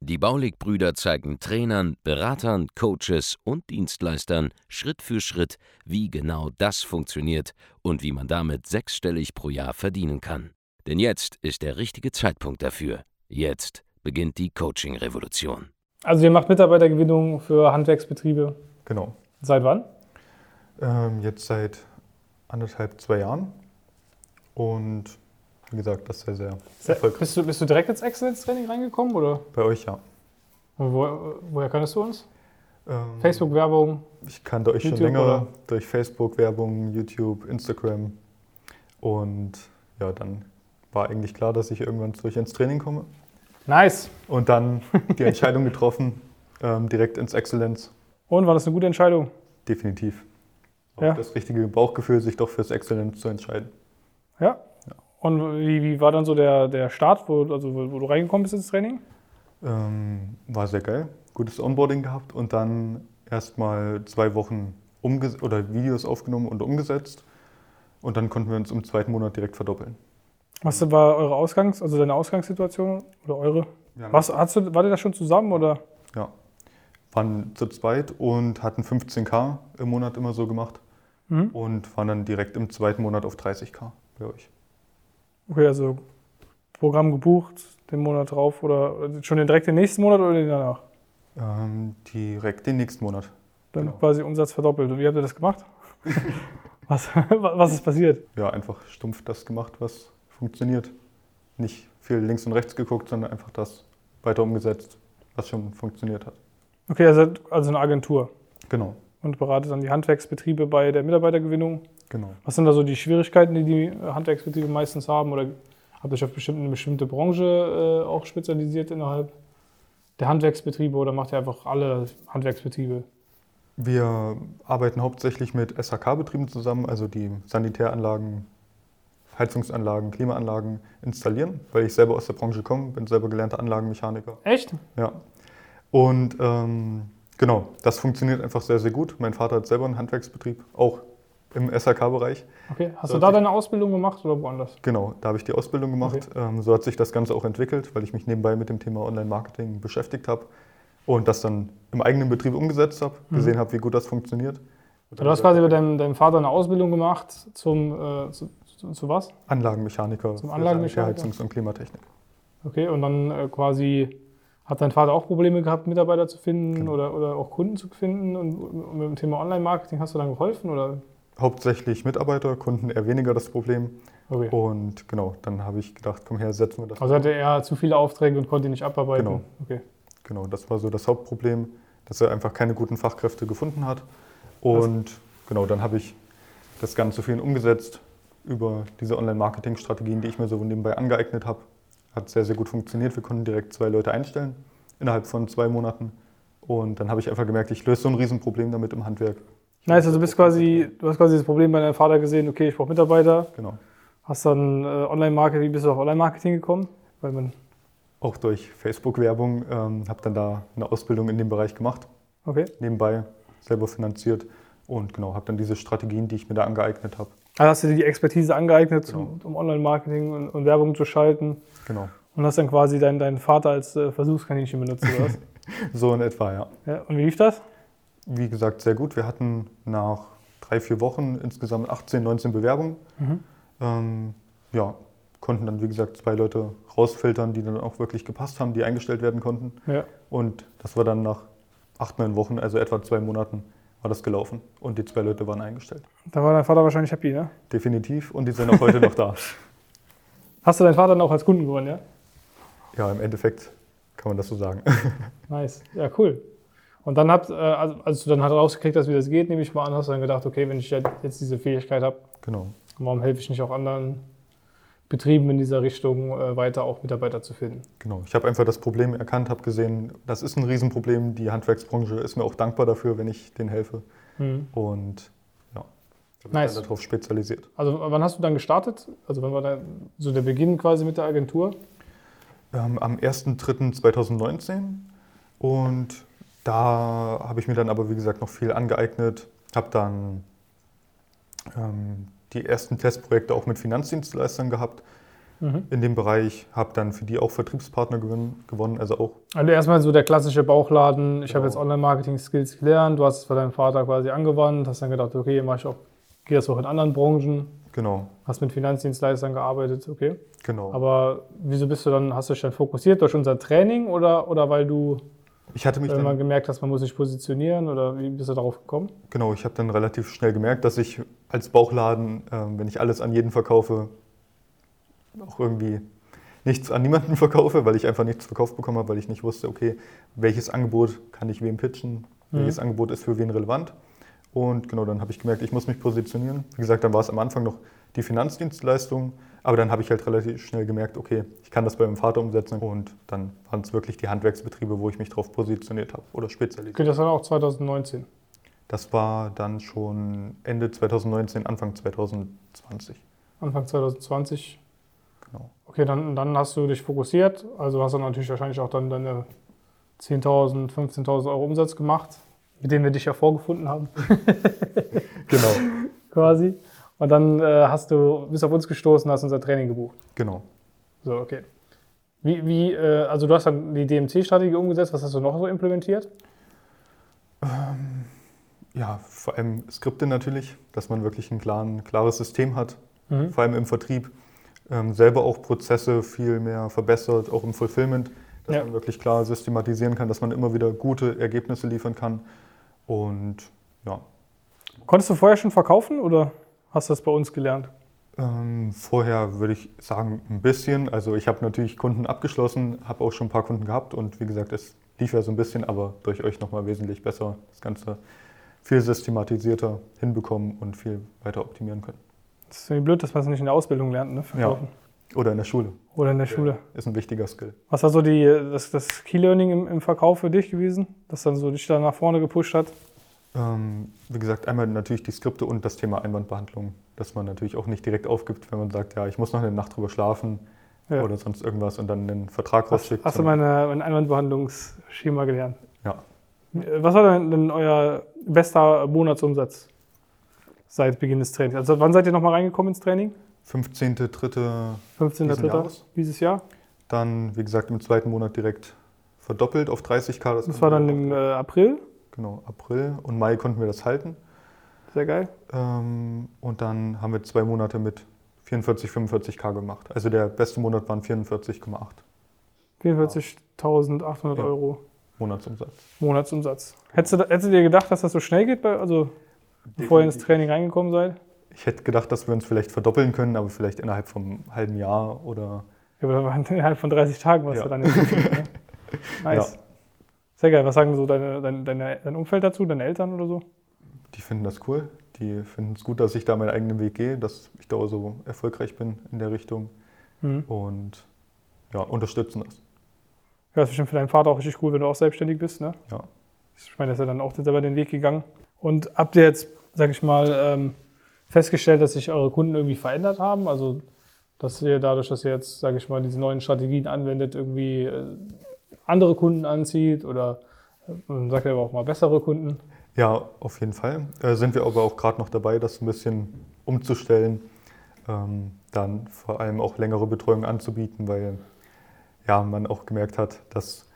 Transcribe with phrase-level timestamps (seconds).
[0.00, 7.52] Die Baulig-Brüder zeigen Trainern, Beratern, Coaches und Dienstleistern Schritt für Schritt, wie genau das funktioniert
[7.82, 10.50] und wie man damit sechsstellig pro Jahr verdienen kann.
[10.86, 13.02] Denn jetzt ist der richtige Zeitpunkt dafür.
[13.28, 15.68] Jetzt beginnt die Coaching-Revolution.
[16.04, 18.56] Also ihr macht Mitarbeitergewinnung für Handwerksbetriebe.
[18.84, 19.16] Genau.
[19.42, 19.84] Seit wann?
[20.80, 21.78] Ähm, jetzt seit
[22.48, 23.52] anderthalb, zwei Jahren.
[24.54, 25.18] Und
[25.70, 27.18] wie gesagt, das ist sehr, sehr erfolgreich.
[27.20, 29.14] Bist du, bist du direkt ins Excellence-Training reingekommen?
[29.14, 29.40] Oder?
[29.54, 29.98] Bei euch ja.
[30.78, 32.26] Wo, woher kanntest du uns?
[32.88, 34.02] Ähm, Facebook-Werbung?
[34.26, 35.46] Ich kannte euch schon YouTube, länger oder?
[35.66, 38.12] durch Facebook-Werbung, YouTube, Instagram.
[39.00, 39.52] Und
[40.00, 40.44] ja, dann
[40.92, 43.04] war eigentlich klar, dass ich irgendwann durch ins Training komme.
[43.66, 44.08] Nice.
[44.28, 44.82] Und dann
[45.18, 46.20] die Entscheidung getroffen,
[46.62, 47.92] ähm, direkt ins Excellence.
[48.28, 49.30] Und war das eine gute Entscheidung?
[49.68, 50.24] Definitiv.
[50.96, 51.14] Auch Ja.
[51.14, 53.68] das richtige Bauchgefühl, sich doch fürs Excellence zu entscheiden.
[54.40, 54.58] Ja.
[55.20, 58.42] Und wie, wie war dann so der, der Start, wo, also wo, wo du reingekommen
[58.44, 59.00] bist ins Training?
[59.62, 61.08] Ähm, war sehr geil.
[61.34, 67.24] Gutes Onboarding gehabt und dann erstmal zwei Wochen oder Videos aufgenommen und umgesetzt.
[68.00, 69.96] Und dann konnten wir uns im zweiten Monat direkt verdoppeln.
[70.62, 73.66] Was war eure Ausgangs-, also deine Ausgangssituation oder eure?
[73.96, 74.12] Ja.
[74.12, 75.80] Was, hast du, wart ihr da schon zusammen oder?
[76.14, 76.28] Ja.
[77.12, 80.80] Waren zu zweit und hatten 15k im Monat immer so gemacht.
[81.28, 81.48] Mhm.
[81.50, 84.48] Und waren dann direkt im zweiten Monat auf 30k bei euch.
[85.48, 85.98] Okay, also
[86.74, 87.54] Programm gebucht,
[87.90, 90.80] den Monat drauf oder schon den direkt den nächsten Monat oder den danach?
[91.36, 93.30] Ähm, direkt den nächsten Monat.
[93.72, 93.96] Dann Genau.
[93.98, 94.90] quasi Umsatz verdoppelt.
[94.90, 95.64] Und wie habt ihr das gemacht?
[96.88, 98.24] was, was ist passiert?
[98.36, 100.90] Ja, einfach stumpf das gemacht, was funktioniert.
[101.56, 103.84] Nicht viel links und rechts geguckt, sondern einfach das
[104.22, 104.98] weiter umgesetzt,
[105.34, 106.34] was schon funktioniert hat.
[106.90, 108.30] Okay, also, also eine Agentur
[108.68, 111.82] Genau, und beratet dann die Handwerksbetriebe bei der Mitarbeitergewinnung.
[112.08, 112.30] Genau.
[112.44, 115.32] Was sind da so die Schwierigkeiten, die die Handwerksbetriebe meistens haben?
[115.32, 115.46] Oder
[116.00, 119.32] habt ihr euch auf bestimmte, eine bestimmte Branche äh, auch spezialisiert innerhalb
[120.18, 123.04] der Handwerksbetriebe oder macht ihr einfach alle Handwerksbetriebe?
[123.76, 128.44] Wir arbeiten hauptsächlich mit SHK-Betrieben zusammen, also die Sanitäranlagen,
[129.38, 134.38] Heizungsanlagen, Klimaanlagen installieren, weil ich selber aus der Branche komme, bin selber gelernter Anlagenmechaniker.
[134.42, 134.74] Echt?
[134.96, 135.12] Ja.
[135.92, 137.02] Und ähm,
[137.38, 139.14] genau, das funktioniert einfach sehr, sehr gut.
[139.20, 140.98] Mein Vater hat selber einen Handwerksbetrieb, auch
[141.58, 142.44] im SHK-Bereich.
[142.72, 142.92] Okay.
[142.96, 144.76] Hast So du da deine Ausbildung gemacht oder woanders?
[144.82, 146.28] Genau, da habe ich die Ausbildung gemacht.
[146.36, 149.00] Ähm, so hat sich das Ganze auch entwickelt, weil ich mich nebenbei mit dem Thema
[149.04, 150.46] Online-Marketing beschäftigt habe
[151.06, 153.36] und das dann im eigenen Betrieb umgesetzt habe, Mhm.
[153.36, 154.60] gesehen habe, wie gut das funktioniert.
[155.10, 159.08] Du hast quasi bei deinem, deinem Vater eine Ausbildung gemacht zum, äh, zu, zu, zu
[159.08, 159.30] was?
[159.46, 161.22] Anlagenmechaniker, Zum Anlagenmechaniker?
[161.22, 162.02] Heizungs- und Klimatechnik.
[162.64, 164.18] Okay, und dann äh, quasi
[164.66, 166.92] hat dein Vater auch Probleme gehabt, Mitarbeiter zu finden Genau.
[166.92, 170.28] oder, oder auch Kunden zu finden und, und mit dem Thema Online-Marketing hast du dann
[170.28, 170.98] geholfen oder?
[171.40, 173.90] Hauptsächlich Mitarbeiter, Kunden eher weniger das Problem.
[174.28, 174.48] Okay.
[174.50, 177.00] Und genau, dann habe ich gedacht, komm her, setzen wir das.
[177.00, 179.24] Also hatte er zu viele Aufträge und konnte nicht abarbeiten.
[179.24, 179.40] Genau.
[179.62, 179.80] Okay.
[180.24, 181.68] Genau, das war so das Hauptproblem,
[182.04, 184.02] dass er einfach keine guten Fachkräfte gefunden hat.
[184.60, 185.12] Und
[185.48, 186.14] genau, dann habe ich
[186.80, 188.00] das Ganze für ihn umgesetzt
[188.44, 191.60] über diese Online-Marketing-Strategien, die ich mir so nebenbei angeeignet habe.
[192.14, 193.14] Hat sehr, sehr gut funktioniert.
[193.16, 194.56] Wir konnten direkt zwei Leute einstellen
[195.00, 196.12] innerhalb von zwei Monaten.
[196.60, 199.36] Und dann habe ich einfach gemerkt, ich löse so ein Riesenproblem damit im Handwerk.
[199.88, 202.68] Nice, also du bist quasi, du hast quasi das Problem bei deinem Vater gesehen, okay,
[202.68, 203.46] ich brauche Mitarbeiter.
[203.56, 203.78] Genau.
[204.22, 206.88] Hast dann äh, Online-Marketing, bist du auf Online-Marketing gekommen?
[207.22, 207.52] Weil man,
[208.20, 212.06] Auch durch Facebook-Werbung ähm, habe dann da eine Ausbildung in dem Bereich gemacht.
[212.44, 212.66] okay.
[212.80, 213.22] nebenbei
[213.60, 214.44] selber finanziert
[214.86, 217.30] und genau, habe dann diese Strategien, die ich mir da angeeignet habe.
[217.56, 219.20] Also hast du dir die Expertise angeeignet, Genau.
[219.20, 223.38] um, um Online-Marketing und, und Werbung zu schalten Genau, und hast dann quasi deinen, deinen
[223.38, 225.38] Vater als äh, Versuchskaninchen benutzt, oder was?
[225.94, 226.66] so in etwa, ja.
[226.84, 227.62] ja, und wie lief das?
[228.30, 229.16] Wie gesagt, sehr gut.
[229.16, 230.26] Wir hatten nach
[230.60, 232.96] drei, vier Wochen insgesamt 18, 19 Bewerbungen.
[233.18, 233.40] Mhm.
[233.80, 234.34] Ähm,
[234.72, 234.94] ja,
[235.40, 239.22] konnten dann, wie gesagt, zwei Leute rausfiltern, die dann auch wirklich gepasst haben, die eingestellt
[239.22, 239.72] werden konnten.
[239.86, 240.04] Ja.
[240.28, 241.44] Und das war dann nach
[241.96, 243.64] acht, neun Wochen, also etwa zwei Monaten,
[244.02, 244.60] war das gelaufen.
[244.78, 246.02] Und die zwei Leute waren eingestellt.
[246.26, 247.50] Da war dein Vater wahrscheinlich happy, ne?
[247.72, 248.30] Definitiv.
[248.32, 249.34] Und die sind auch heute noch da.
[250.62, 251.98] Hast du deinen Vater dann auch als Kunden gewonnen, ja?
[252.96, 253.72] Ja, im Endeffekt
[254.16, 254.82] kann man das so sagen.
[255.48, 255.82] Nice.
[255.94, 256.42] Ja, cool.
[257.04, 259.62] Und dann habt, äh, also, als du dann halt rausgekriegt hast, wie das geht, nehme
[259.62, 262.68] ich mal an, hast du dann gedacht, okay, wenn ich jetzt diese Fähigkeit habe, genau.
[262.98, 264.20] warum helfe ich nicht auch anderen
[265.08, 267.80] Betrieben in dieser Richtung äh, weiter auch Mitarbeiter zu finden?
[267.98, 271.34] Genau, ich habe einfach das Problem erkannt, habe gesehen, das ist ein Riesenproblem.
[271.34, 274.02] Die Handwerksbranche ist mir auch dankbar dafür, wenn ich denen helfe.
[274.36, 274.68] Mhm.
[274.72, 275.30] Und
[275.74, 275.84] ja,
[276.44, 276.72] Habe Nice.
[276.72, 277.70] mich dann darauf spezialisiert.
[277.76, 279.08] Also wann hast du dann gestartet?
[279.26, 279.78] Also wann war da
[280.18, 281.70] so der Beginn quasi mit der Agentur?
[282.74, 284.82] Ähm, am 1.3.2019
[285.58, 286.26] und
[286.68, 289.48] da habe ich mir dann aber, wie gesagt, noch viel angeeignet.
[289.74, 290.44] Habe dann
[291.76, 295.02] ähm, die ersten Testprojekte auch mit Finanzdienstleistern gehabt
[295.60, 295.88] Mhm.
[295.90, 296.66] in dem Bereich.
[296.72, 301.42] Habe dann für die auch Vertriebspartner gewonnen, also auch Also erstmal so der klassische Bauchladen,
[301.42, 301.74] ich habe Genau.
[301.74, 305.60] jetzt Online-Marketing-Skills gelernt, du hast es bei deinem Vater quasi angewandt, hast dann gedacht, okay,
[305.62, 305.96] mach ich auch,
[306.44, 310.36] gehe das auch in anderen Branchen, genau, hast mit Finanzdienstleistern gearbeitet, okay.
[310.62, 310.92] genau.
[310.92, 314.70] Aber wieso bist du dann, hast du dich dann fokussiert durch unser Training oder, oder
[314.70, 315.16] weil du
[315.74, 318.54] ich hatte mich irgendwann dann, gemerkt hast, man muss sich positionieren oder wie bist du
[318.54, 319.10] darauf gekommen?
[319.30, 323.20] genau, ich habe dann relativ schnell gemerkt, dass ich als Bauchladen, ähm, wenn ich alles
[323.20, 324.08] an jeden verkaufe,
[325.46, 326.00] auch irgendwie
[326.64, 329.68] nichts an niemanden verkaufe, weil ich einfach nichts verkauft bekommen habe, weil ich nicht wusste,
[329.68, 329.96] okay,
[330.36, 332.60] welches Angebot kann ich wem pitchen, Mhm.
[332.60, 333.92] welches Angebot ist für wen relevant.
[334.54, 336.64] Und genau, dann habe ich gemerkt, ich muss mich positionieren.
[336.76, 337.76] Wie gesagt, dann war es am Anfang noch
[338.16, 339.32] die Finanzdienstleistung,
[339.62, 342.40] aber dann habe ich halt relativ schnell gemerkt, okay, ich kann das bei meinem Vater
[342.40, 346.48] umsetzen und dann waren es wirklich die Handwerksbetriebe, wo ich mich darauf positioniert habe oder
[346.48, 346.96] spezialisiert.
[346.96, 348.24] Okay, das war auch 2019.
[348.88, 353.20] Das war dann schon Ende 2019, Anfang 2020.
[353.60, 354.80] Anfang 2020.
[355.44, 355.70] Genau.
[355.84, 357.66] Okay, dann, dann hast du dich fokussiert.
[357.76, 359.44] Also hast du natürlich wahrscheinlich auch dann deine
[360.22, 362.38] 10.000, 15.000 Euro Umsatz gemacht,
[362.80, 364.08] mit denen wir dich ja vorgefunden haben,
[365.48, 365.68] Genau,
[366.30, 366.74] quasi.
[367.18, 370.16] Und dann äh, hast du, bist auf uns gestoßen, hast unser Training gebucht.
[370.34, 370.62] genau.
[371.24, 371.62] So, okay.
[372.42, 375.12] Wie, wie äh, also du hast dann die DMC-Strategie umgesetzt.
[375.12, 376.28] Was hast du noch so implementiert?
[378.94, 382.96] Ja, vor allem Skripte natürlich, dass man wirklich ein klaren, klares System hat,
[383.30, 383.50] Mhm.
[383.52, 384.30] vor allem im Vertrieb.
[384.90, 388.30] Ähm, selber auch Prozesse viel mehr verbessert, auch im Fulfillment,
[388.66, 388.84] dass Ja.
[388.84, 392.40] man wirklich klar systematisieren kann, dass man immer wieder gute Ergebnisse liefern kann.
[393.06, 393.56] Und
[394.06, 394.20] ja,
[395.06, 396.52] Konntest du vorher schon verkaufen oder
[396.90, 397.88] hast du das bei uns gelernt?
[398.38, 401.08] ähm, vorher würde ich sagen ein bisschen.
[401.08, 404.46] Also ich habe natürlich Kunden abgeschlossen, habe auch schon ein paar Kunden gehabt und wie
[404.46, 408.18] gesagt, es lief ja so ein bisschen, aber durch euch nochmal wesentlich besser das Ganze
[408.82, 412.18] viel systematisierter hinbekommen und viel weiter optimieren können.
[412.68, 414.42] Das ist irgendwie blöd, dass man es nicht in der Ausbildung lernt, ne?
[414.42, 414.88] Verkaufen.
[415.34, 415.92] Oder in der Schule.
[416.14, 416.78] Oder in der Schule.
[416.94, 417.74] Ist ein wichtiger Skill.
[417.90, 421.56] Was war so die, das, das Key-Learning im, im Verkauf für dich gewesen, das dann
[421.56, 422.92] so dich da nach vorne gepusht hat?
[423.54, 427.86] Ähm, wie gesagt, einmal natürlich die Skripte und das Thema Einwandbehandlung, dass man natürlich auch
[427.86, 430.58] nicht direkt aufgibt, wenn man sagt, ja, ich muss noch eine Nacht drüber schlafen
[431.08, 431.22] Ja.
[431.22, 433.24] oder sonst irgendwas und dann einen Vertrag Hast, rausschickt.
[433.24, 435.76] hast du meine, mein Einwandbehandlungsschema gelernt?
[436.04, 436.22] Ja.
[436.74, 439.88] Äh, Was war denn, denn euer bester Monatsumsatz
[440.86, 441.76] seit Beginn des Trainings?
[441.76, 443.32] Also wann seid ihr nochmal reingekommen ins Training?
[443.66, 444.94] 15.3.
[445.18, 445.46] 15.3.
[445.48, 446.04] Diesen Jahres?
[446.16, 446.62] dieses Jahr?
[447.08, 448.94] Dann, wie gesagt, im zweiten Monat direkt
[449.38, 450.66] verdoppelt auf 30k.
[450.66, 451.98] Das war dann im äh, April.
[452.38, 454.36] Genau, April und Mai konnten wir das halten.
[455.12, 455.48] Sehr geil.
[455.72, 458.24] Ähm, und dann haben wir zwei Monate mit
[458.62, 460.08] 44, 45k gemacht.
[460.14, 462.06] Also der beste Monat waren 44,8
[463.02, 464.62] 44.800 Ja.
[464.62, 465.00] Euro
[465.38, 465.90] Monatsumsatz.
[466.20, 466.94] Monatsumsatz.
[467.10, 469.30] Hättest du, hättest du dir gedacht, dass das so schnell geht, bei, also
[469.96, 471.40] bevor ihr ins Training reingekommen seid?
[471.74, 474.96] Ich hätte gedacht, dass wir uns vielleicht verdoppeln können, aber vielleicht innerhalb vom einem halben
[474.96, 475.82] Jahr oder
[476.20, 477.82] Ja, aber innerhalb von 30 Tagen warst Ja.
[477.82, 478.64] du dann Training, ne?
[479.42, 479.76] Nice.
[480.58, 480.84] Sehr geil.
[480.84, 483.62] Was sagen so deine, dein, deine, dein Umfeld dazu, deine Eltern oder so?
[484.34, 485.08] die finden das cool.
[485.38, 488.36] Die finden es gut, dass ich da meinen eigenen Weg gehe, dass ich da so
[488.44, 489.88] erfolgreich bin in der Richtung
[490.42, 490.64] Mhm.
[490.68, 491.24] und
[491.94, 492.80] ja, unterstützen das.
[493.74, 495.92] Ja, ist bestimmt für deinen Vater auch richtig cool, wenn du auch selbstständig bist, ne?
[496.10, 496.22] Ja.
[496.76, 498.44] Ich meine, der ist ja dann auch selber den Weg gegangen.
[498.80, 500.94] Und habt ihr jetzt, sag ich mal, ähm,
[501.48, 503.66] festgestellt, dass sich eure Kunden irgendwie verändert haben?
[503.66, 504.00] Also,
[504.58, 508.36] dass ihr dadurch, dass ihr jetzt, sag ich mal, diese neuen Strategien anwendet, irgendwie äh,
[509.06, 510.60] andere Kunden anzieht oder
[511.08, 512.78] äh, sagt ja aber auch mal bessere Kunden?
[513.16, 514.26] Ja, auf jeden Fall.
[514.42, 517.60] Äh, sind wir aber auch gerade noch dabei, das ein bisschen umzustellen,
[518.28, 521.58] ähm, dann vor allem auch längere Betreuung anzubieten, weil
[522.46, 524.06] ja, man auch gemerkt hat, dass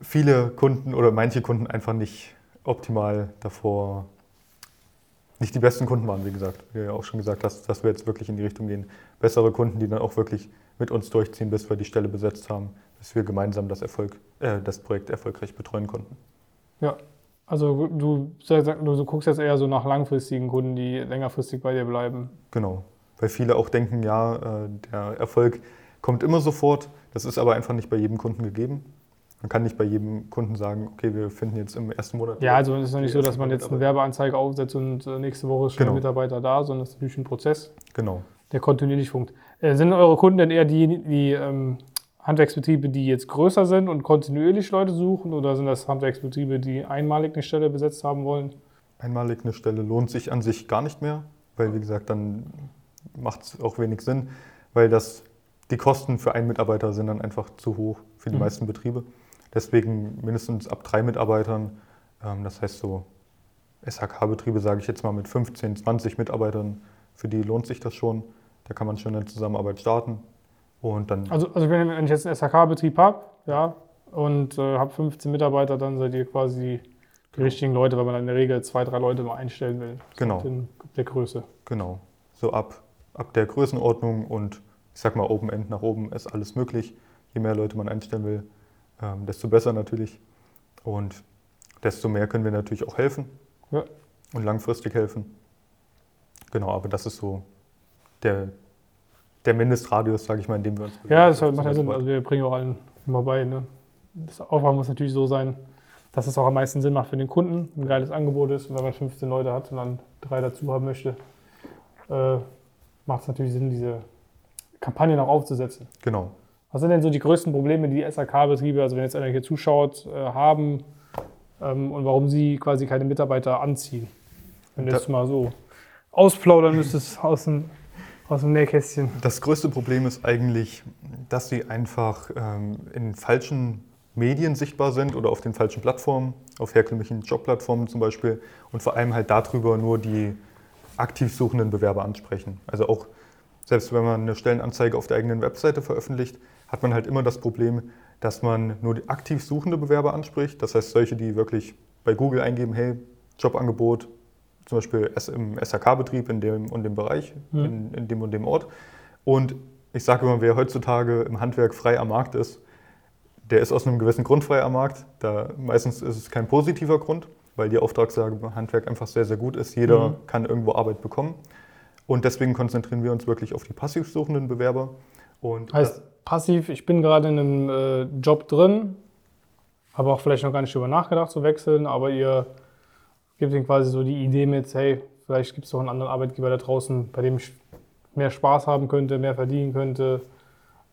[0.00, 4.06] viele Kunden oder manche Kunden einfach nicht optimal davor
[5.40, 7.82] nicht die besten Kunden waren, wie gesagt, wie du ja auch schon gesagt hast, dass
[7.82, 8.86] wir jetzt wirklich in die Richtung gehen.
[9.20, 12.70] Bessere Kunden, die dann auch wirklich mit uns durchziehen, bis wir die Stelle besetzt haben,
[13.04, 16.16] bis wir gemeinsam das, Erfolg, äh, das Projekt erfolgreich betreuen konnten.
[16.80, 16.96] Ja.
[17.44, 22.30] Also du, du, guckst jetzt eher so nach langfristigen Kunden, die längerfristig bei dir bleiben.
[22.50, 22.82] Genau,
[23.18, 25.60] weil viele auch denken, ja, äh, der Erfolg
[26.00, 26.88] kommt immer sofort.
[27.12, 28.86] Das ist aber einfach nicht bei jedem Kunden gegeben.
[29.42, 32.42] Man kann nicht bei jedem Kunden sagen, okay, wir finden jetzt im ersten Monat.
[32.42, 33.80] Ja, also es ist noch nicht so, dass man jetzt eine.
[33.80, 35.92] Werbeanzeige aufsetzt und äh, nächste Woche ist schon Genau.
[35.92, 38.22] ein Mitarbeiter da, sondern es ist natürlich ein Prozess, Genau.
[38.52, 39.34] der kontinuierlich funkt.
[39.60, 41.76] Äh, sind eure Kunden denn eher die, die ähm,
[42.24, 47.34] Handwerksbetriebe, die jetzt größer sind und kontinuierlich Leute suchen oder sind das Handwerksbetriebe, die einmalig
[47.34, 48.54] eine Stelle besetzt haben wollen?
[48.98, 51.24] einmalig eine Stelle lohnt sich an sich gar nicht mehr,
[51.56, 52.46] weil wie gesagt, dann
[53.18, 54.28] macht es auch wenig Sinn,
[54.72, 55.24] weil das,
[55.70, 58.40] die Kosten für einen Mitarbeiter sind dann einfach zu hoch für die Mhm.
[58.40, 59.04] meisten Betriebe.
[59.52, 61.78] Deswegen mindestens ab drei Mitarbeitern,
[62.24, 63.04] ähm, das heißt so
[63.86, 66.80] SHK-Betriebe, sage ich jetzt mal mit 15, 20 Mitarbeitern,
[67.14, 68.24] für die lohnt sich das schon.
[68.64, 70.18] Da kann man schon eine Zusammenarbeit starten.
[70.84, 73.74] Und dann, Also, also wenn, wenn ich jetzt einen SHK-Betrieb habe, ja,
[74.12, 76.80] und äh, habe 15 Mitarbeiter, dann seid ihr quasi
[77.34, 79.98] die richtigen Leute, weil man in der Regel zwei, drei Leute mal einstellen will.
[80.16, 80.40] Genau.
[80.42, 81.42] In der Größe.
[81.64, 82.00] genau,
[82.34, 82.82] so ab,
[83.14, 84.60] ab der Größenordnung und
[84.94, 86.94] ich sag mal Open End nach oben ist alles möglich.
[87.32, 88.44] Je mehr Leute man einstellen will,
[89.02, 90.20] ähm, desto besser natürlich.
[90.84, 91.24] Und
[91.82, 93.24] desto mehr können wir natürlich auch helfen
[93.70, 93.84] Ja.
[94.34, 95.34] und langfristig helfen.
[96.52, 97.42] Genau, aber das ist so
[98.22, 98.50] der,
[99.44, 101.90] der Mindestradius, sage ich mal, in dem wir uns Ja, das macht ja Sinn.
[101.90, 103.44] Also wir bringen auch allen immer bei.
[103.44, 103.62] Ne?
[104.14, 105.56] Das Aufwand muss natürlich so sein,
[106.12, 108.70] dass es auch am meisten Sinn macht für den Kunden, ein geiles Angebot ist.
[108.70, 111.16] Und wenn man 15 Leute hat und dann drei dazu haben möchte,
[112.08, 112.36] äh,
[113.06, 113.98] macht es natürlich Sinn, diese
[114.80, 115.86] Kampagne noch aufzusetzen.
[116.02, 116.30] Genau.
[116.72, 119.42] Was sind denn so die größten Probleme, die die SAK-Betriebe, also wenn jetzt einer hier
[119.42, 120.82] zuschaut, äh, haben
[121.60, 124.08] ähm, und warum sie quasi keine Mitarbeiter anziehen?
[124.74, 125.50] Wenn du Da- jetzt mal so
[126.10, 127.64] ausplaudern müsstest aus dem,
[128.28, 129.10] aus dem Nähkästchen.
[129.20, 130.82] Das größte Problem ist eigentlich,
[131.28, 136.74] dass sie einfach ähm, in falschen Medien sichtbar sind oder auf den falschen Plattformen, auf
[136.74, 138.40] herkömmlichen Jobplattformen zum Beispiel
[138.72, 140.34] und vor allem halt darüber nur die
[140.96, 142.60] aktiv suchenden Bewerber ansprechen.
[142.66, 143.06] Also auch
[143.66, 146.38] selbst wenn man eine Stellenanzeige auf der eigenen Webseite veröffentlicht,
[146.68, 147.90] hat man halt immer das Problem,
[148.20, 150.62] dass man nur die aktiv suchende Bewerber anspricht.
[150.62, 152.94] Das heißt solche, die wirklich bei Google eingeben, hey,
[153.38, 154.08] Jobangebot,
[154.66, 157.64] zum Beispiel im SHK-Betrieb in dem und dem Bereich, Mhm.
[157.64, 158.66] in, in dem und dem Ort.
[159.24, 159.54] Und
[159.92, 162.60] ich sage immer, wer heutzutage im Handwerk frei am Markt ist,
[163.50, 165.04] der ist aus einem gewissen Grund frei am Markt.
[165.18, 169.36] Da meistens ist es kein positiver Grund, weil die Auftragslage beim Handwerk einfach sehr, sehr
[169.36, 169.74] gut ist.
[169.76, 170.14] Jeder Mhm.
[170.26, 171.34] kann irgendwo Arbeit bekommen.
[172.06, 174.90] Und deswegen konzentrieren wir uns wirklich auf die passiv suchenden Bewerber.
[175.40, 178.96] Und Heißt passiv, ich bin gerade in einem äh, Job drin,
[179.92, 182.46] habe auch vielleicht noch gar nicht drüber nachgedacht zu wechseln, aber ihr
[183.44, 186.48] gebt ihnen quasi so die Idee mit, hey, vielleicht gibt es doch einen anderen Arbeitgeber
[186.50, 187.52] da draußen, bei dem ich
[188.14, 190.22] mehr Spaß haben könnte, mehr verdienen könnte,